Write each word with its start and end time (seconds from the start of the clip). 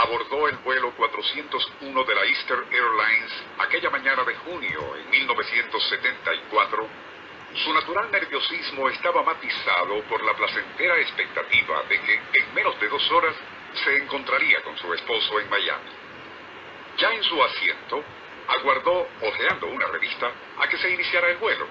abordó 0.00 0.48
el 0.48 0.56
vuelo 0.58 0.92
401 0.96 2.04
de 2.04 2.14
la 2.14 2.24
Eastern 2.24 2.64
Airlines 2.72 3.32
aquella 3.58 3.90
mañana 3.90 4.24
de 4.24 4.34
junio 4.36 4.96
en 4.96 5.10
1974. 5.10 6.88
Su 7.62 7.74
natural 7.74 8.10
nerviosismo 8.10 8.88
estaba 8.88 9.22
matizado 9.22 10.00
por 10.04 10.22
la 10.24 10.32
placentera 10.34 10.96
expectativa 11.00 11.82
de 11.82 12.00
que 12.00 12.14
en 12.14 12.54
menos 12.54 12.80
de 12.80 12.88
dos 12.88 13.10
horas 13.10 13.34
se 13.84 13.98
encontraría 13.98 14.62
con 14.62 14.76
su 14.78 14.92
esposo 14.94 15.38
en 15.38 15.50
Miami. 15.50 15.90
Ya 16.96 17.12
en 17.12 17.22
su 17.22 17.42
asiento, 17.42 18.02
aguardó, 18.48 19.06
hojeando 19.20 19.66
una 19.66 19.86
revista, 19.88 20.30
a 20.60 20.68
que 20.68 20.78
se 20.78 20.90
iniciara 20.90 21.30
el 21.30 21.36
vuelo. 21.36 21.66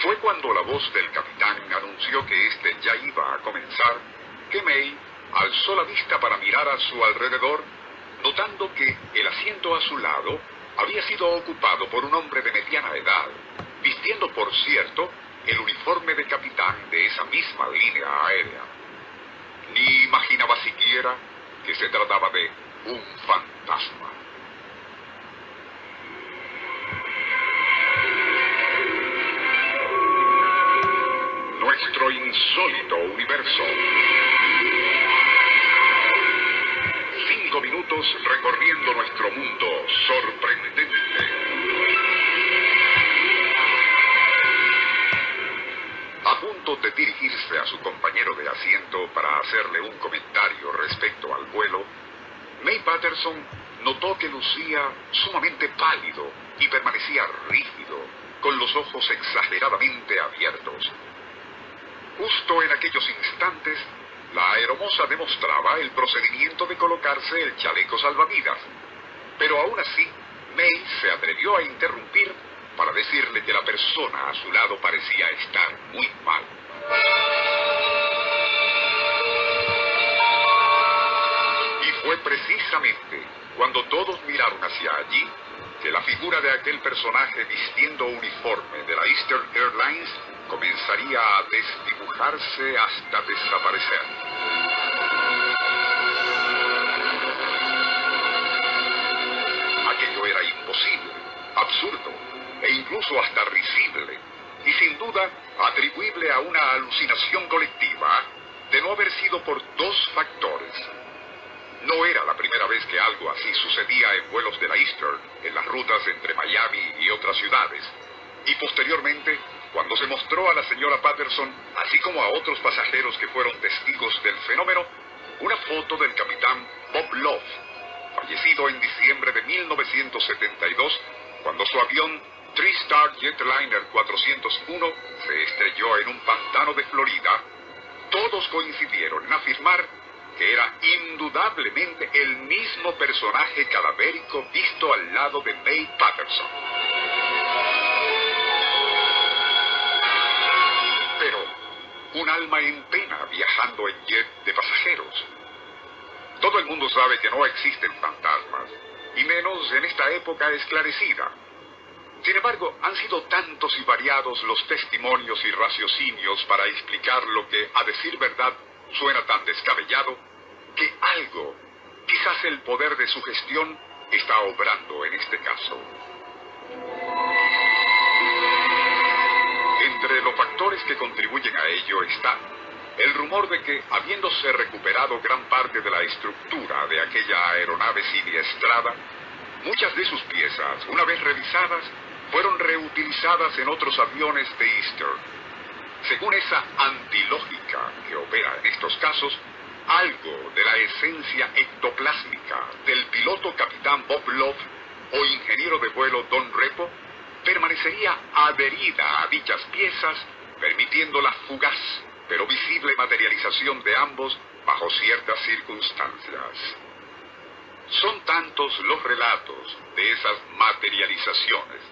Fue 0.00 0.16
cuando 0.16 0.52
la 0.52 0.62
voz 0.62 0.92
del 0.92 1.10
capitán 1.12 1.58
anunció 1.72 2.26
que 2.26 2.46
éste 2.48 2.76
ya 2.82 2.96
iba 2.96 3.34
a 3.34 3.38
comenzar, 3.38 3.98
que 4.50 4.62
May 4.62 4.98
alzó 5.34 5.74
la 5.76 5.82
vista 5.84 6.18
para 6.20 6.38
mirar 6.38 6.68
a 6.68 6.78
su 6.78 7.04
alrededor, 7.04 7.62
notando 8.22 8.72
que 8.74 8.96
el 9.14 9.26
asiento 9.26 9.74
a 9.74 9.80
su 9.82 9.98
lado 9.98 10.40
había 10.78 11.02
sido 11.02 11.28
ocupado 11.28 11.86
por 11.88 12.04
un 12.04 12.14
hombre 12.14 12.42
de 12.42 12.52
mediana 12.52 12.94
edad, 12.96 13.26
vistiendo, 13.82 14.30
por 14.32 14.52
cierto, 14.54 15.10
el 15.46 15.58
uniforme 15.60 16.14
de 16.14 16.26
capitán 16.26 16.90
de 16.90 17.06
esa 17.06 17.24
misma 17.24 17.68
línea 17.68 18.26
aérea. 18.26 18.62
Ni 19.74 20.04
imaginaba 20.04 20.56
siquiera 20.62 21.14
que 21.64 21.74
se 21.74 21.88
trataba 21.88 22.30
de 22.30 22.50
un 22.86 23.02
fantasma. 23.26 24.10
Nuestro 31.60 32.10
insólito 32.10 32.96
universo. 32.96 34.35
Minutos 37.60 38.16
recorriendo 38.22 38.92
nuestro 38.92 39.30
mundo 39.30 39.66
sorprendente. 40.06 40.88
A 46.24 46.40
punto 46.40 46.76
de 46.76 46.90
dirigirse 46.90 47.58
a 47.58 47.64
su 47.64 47.80
compañero 47.80 48.34
de 48.34 48.48
asiento 48.48 49.08
para 49.14 49.38
hacerle 49.38 49.80
un 49.80 49.96
comentario 49.98 50.70
respecto 50.72 51.34
al 51.34 51.46
vuelo, 51.46 51.82
May 52.62 52.78
Patterson 52.80 53.42
notó 53.84 54.18
que 54.18 54.28
lucía 54.28 54.90
sumamente 55.12 55.68
pálido 55.70 56.30
y 56.60 56.68
permanecía 56.68 57.24
rígido, 57.48 57.98
con 58.42 58.58
los 58.58 58.76
ojos 58.76 59.10
exageradamente 59.10 60.20
abiertos. 60.20 60.92
Justo 62.18 62.62
en 62.62 62.70
aquellos 62.70 63.08
instantes, 63.08 63.78
la 64.36 64.52
aeromoza 64.52 65.06
demostraba 65.06 65.78
el 65.78 65.90
procedimiento 65.92 66.66
de 66.66 66.76
colocarse 66.76 67.42
el 67.42 67.56
chaleco 67.56 67.98
salvavidas. 67.98 68.58
Pero 69.38 69.58
aún 69.58 69.80
así, 69.80 70.06
May 70.54 70.84
se 71.00 71.10
atrevió 71.10 71.56
a 71.56 71.62
interrumpir 71.62 72.34
para 72.76 72.92
decirle 72.92 73.42
que 73.42 73.52
la 73.52 73.62
persona 73.62 74.28
a 74.28 74.34
su 74.34 74.52
lado 74.52 74.76
parecía 74.76 75.26
estar 75.28 75.78
muy 75.94 76.06
mal. 76.22 76.42
Y 81.82 81.90
fue 82.04 82.18
precisamente 82.18 83.22
cuando 83.56 83.84
todos 83.84 84.22
miraron 84.24 84.62
hacia 84.62 84.96
allí 84.96 85.26
que 85.82 85.90
la 85.90 86.02
figura 86.02 86.42
de 86.42 86.50
aquel 86.50 86.78
personaje 86.80 87.44
vistiendo 87.44 88.04
uniforme 88.04 88.82
de 88.86 88.96
la 88.96 89.06
Eastern 89.06 89.48
Airlines 89.54 90.10
comenzaría 90.48 91.20
a 91.20 91.42
desdibujarse 91.50 92.78
hasta 92.78 93.22
desaparecer. 93.22 94.25
Atribuible 105.76 106.32
a 106.32 106.38
una 106.40 106.70
alucinación 106.72 107.46
colectiva 107.48 108.24
de 108.72 108.80
no 108.80 108.92
haber 108.92 109.12
sido 109.12 109.44
por 109.44 109.60
dos 109.76 110.10
factores. 110.14 110.72
No 111.84 112.06
era 112.06 112.24
la 112.24 112.34
primera 112.34 112.66
vez 112.66 112.82
que 112.86 112.98
algo 112.98 113.30
así 113.30 113.52
sucedía 113.54 114.14
en 114.14 114.30
vuelos 114.30 114.58
de 114.58 114.68
la 114.68 114.74
Eastern, 114.74 115.20
en 115.44 115.54
las 115.54 115.66
rutas 115.66 116.00
entre 116.08 116.32
Miami 116.32 116.94
y 117.00 117.10
otras 117.10 117.36
ciudades, 117.36 117.84
y 118.46 118.54
posteriormente 118.54 119.38
cuando 119.74 119.94
se 119.98 120.06
mostró 120.06 120.50
a 120.50 120.54
la 120.54 120.62
señora 120.64 121.02
Patterson, 121.02 121.52
así 121.76 121.98
como 121.98 122.22
a 122.22 122.28
otros 122.28 122.58
pasajeros 122.60 123.18
que 123.18 123.28
fueron 123.28 123.52
testigos 123.60 124.22
del 124.22 124.36
fenómeno, 124.46 124.82
una 125.40 125.56
foto 125.58 125.98
del 125.98 126.14
capitán 126.14 126.66
Bob 126.94 127.12
Love, 127.16 127.42
fallecido 128.14 128.70
en 128.70 128.80
diciembre 128.80 129.30
de 129.32 129.42
1972, 129.42 131.00
cuando 131.42 131.66
su 131.66 131.78
avión 131.78 132.22
Three-Star 132.56 133.14
Jetliner 133.20 133.82
401 133.92 134.92
se 135.26 135.42
estrelló 135.42 135.98
en 135.98 136.08
un 136.08 136.20
pantano 136.20 136.74
de 136.74 136.84
Florida, 136.84 137.42
todos 138.10 138.48
coincidieron 138.48 139.24
en 139.24 139.32
afirmar 139.32 139.86
que 140.38 140.52
era 140.52 140.74
indudablemente 140.82 142.10
el 142.12 142.36
mismo 142.38 142.92
personaje 142.96 143.68
cadavérico 143.68 144.46
visto 144.52 144.92
al 144.92 145.14
lado 145.14 145.40
de 145.42 145.54
May 145.54 145.88
Patterson. 145.98 146.46
un 152.16 152.28
alma 152.30 152.60
en 152.60 152.82
pena 152.84 153.26
viajando 153.30 153.88
en 153.88 154.06
jet 154.06 154.26
de 154.44 154.54
pasajeros. 154.54 155.26
Todo 156.40 156.58
el 156.60 156.64
mundo 156.64 156.88
sabe 156.88 157.18
que 157.18 157.30
no 157.30 157.44
existen 157.44 157.92
fantasmas, 158.00 158.70
y 159.16 159.24
menos 159.24 159.70
en 159.72 159.84
esta 159.84 160.10
época 160.12 160.50
esclarecida. 160.50 161.30
Sin 162.26 162.36
embargo, 162.36 162.76
han 162.82 162.96
sido 162.96 163.22
tantos 163.22 163.78
y 163.78 163.84
variados 163.84 164.42
los 164.42 164.66
testimonios 164.66 165.44
y 165.44 165.50
raciocinios 165.52 166.44
para 166.46 166.66
explicar 166.66 167.22
lo 167.22 167.48
que, 167.48 167.70
a 167.72 167.84
decir 167.84 168.18
verdad, 168.18 168.52
suena 168.94 169.24
tan 169.26 169.44
descabellado, 169.44 170.18
que 170.74 170.92
algo, 171.02 171.54
quizás 172.04 172.44
el 172.46 172.62
poder 172.62 172.96
de 172.96 173.06
su 173.06 173.22
gestión, 173.22 173.78
está 174.10 174.40
obrando 174.40 175.04
en 175.04 175.14
este 175.14 175.38
caso. 175.38 175.80
Entre 179.84 180.20
los 180.22 180.34
factores 180.34 180.82
que 180.82 180.96
contribuyen 180.96 181.56
a 181.56 181.66
ello 181.68 182.02
está 182.02 182.38
el 182.98 183.14
rumor 183.14 183.48
de 183.48 183.62
que, 183.62 183.84
habiéndose 183.88 184.50
recuperado 184.50 185.20
gran 185.20 185.44
parte 185.48 185.80
de 185.80 185.90
la 185.90 186.02
estructura 186.02 186.88
de 186.88 187.02
aquella 187.02 187.50
aeronave 187.50 188.02
siniestrada, 188.02 188.94
muchas 189.62 189.94
de 189.94 190.04
sus 190.06 190.22
piezas, 190.22 190.86
una 190.88 191.04
vez 191.04 191.20
revisadas, 191.20 191.84
fueron 192.30 192.58
reutilizadas 192.58 193.58
en 193.58 193.68
otros 193.68 193.98
aviones 193.98 194.48
de 194.58 194.78
Eastern. 194.78 195.18
Según 196.08 196.34
esa 196.34 196.62
antilógica 196.78 197.92
que 198.08 198.16
opera 198.16 198.58
en 198.60 198.66
estos 198.66 198.96
casos, 198.98 199.36
algo 199.88 200.50
de 200.54 200.64
la 200.64 200.76
esencia 200.76 201.50
ectoplásmica 201.54 202.60
del 202.84 203.06
piloto 203.06 203.54
capitán 203.54 204.04
Bob 204.08 204.28
Love 204.28 204.56
o 205.12 205.24
ingeniero 205.24 205.78
de 205.78 205.88
vuelo 205.88 206.24
Don 206.24 206.52
Repo 206.52 206.90
permanecería 207.44 208.16
adherida 208.34 209.22
a 209.22 209.28
dichas 209.28 209.62
piezas, 209.72 210.18
permitiendo 210.60 211.20
la 211.20 211.32
fugaz 211.46 212.02
pero 212.28 212.46
visible 212.46 212.92
materialización 212.96 213.82
de 213.82 213.96
ambos 213.96 214.36
bajo 214.64 214.90
ciertas 214.90 215.38
circunstancias. 215.40 216.76
Son 217.88 218.20
tantos 218.24 218.78
los 218.80 219.02
relatos 219.02 219.78
de 219.94 220.10
esas 220.10 220.36
materializaciones, 220.56 221.82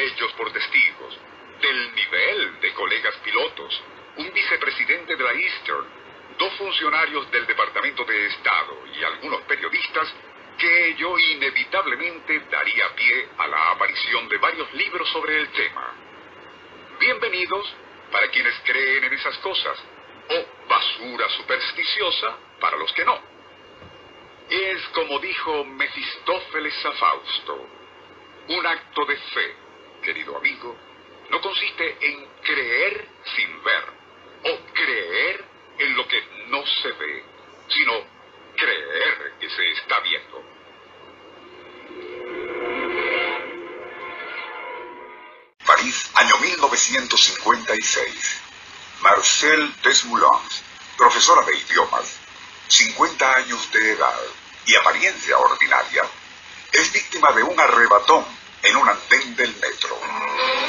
hechos 0.00 0.32
por 0.32 0.52
testigos, 0.52 1.18
del 1.60 1.94
nivel 1.94 2.60
de 2.60 2.72
colegas 2.74 3.16
pilotos, 3.18 3.82
un 4.16 4.32
vicepresidente 4.32 5.16
de 5.16 5.24
la 5.24 5.32
Eastern, 5.32 5.86
dos 6.38 6.52
funcionarios 6.54 7.30
del 7.30 7.46
Departamento 7.46 8.04
de 8.04 8.26
Estado 8.26 8.86
y 8.98 9.04
algunos 9.04 9.42
periodistas 9.42 10.12
que 10.58 10.88
ello 10.88 11.18
inevitablemente 11.18 12.40
daría 12.50 12.94
pie 12.94 13.28
a 13.38 13.46
la 13.46 13.70
aparición 13.72 14.28
de 14.28 14.36
varios 14.38 14.72
libros 14.74 15.08
sobre 15.10 15.38
el 15.38 15.48
tema. 15.50 15.94
Bienvenidos 16.98 17.74
para 18.10 18.28
quienes 18.28 18.54
creen 18.64 19.04
en 19.04 19.14
esas 19.14 19.38
cosas, 19.38 19.78
o 20.28 20.68
basura 20.68 21.28
supersticiosa 21.30 22.36
para 22.60 22.76
los 22.76 22.92
que 22.92 23.04
no. 23.04 23.20
Es 24.50 24.82
como 24.88 25.18
dijo 25.18 25.64
Mefistófeles 25.64 26.84
a 26.84 26.92
Fausto, 26.92 27.68
un 28.48 28.66
acto 28.66 29.04
de 29.06 29.16
fe, 29.16 29.56
querido 30.00 30.36
amigo, 30.36 30.76
no 31.30 31.40
consiste 31.40 31.96
en 32.00 32.26
creer 32.42 33.08
sin 33.36 33.62
ver 33.62 33.84
o 34.44 34.58
creer 34.72 35.44
en 35.78 35.96
lo 35.96 36.08
que 36.08 36.20
no 36.48 36.66
se 36.66 36.90
ve, 36.92 37.24
sino 37.68 37.92
creer 38.56 39.34
que 39.38 39.48
se 39.48 39.70
está 39.72 40.00
viendo. 40.00 40.42
París, 45.64 46.10
año 46.14 46.36
1956. 46.38 48.40
Marcel 49.02 49.72
Desmoulins, 49.82 50.62
profesora 50.96 51.46
de 51.46 51.56
idiomas, 51.56 52.16
50 52.68 53.36
años 53.36 53.70
de 53.72 53.92
edad 53.92 54.20
y 54.66 54.74
apariencia 54.74 55.38
ordinaria, 55.38 56.04
es 56.72 56.92
víctima 56.92 57.32
de 57.32 57.42
un 57.42 57.58
arrebatón 57.58 58.26
en 58.62 58.76
un 58.76 58.88
andén 58.88 59.36
del 59.36 59.54
metro. 59.56 60.59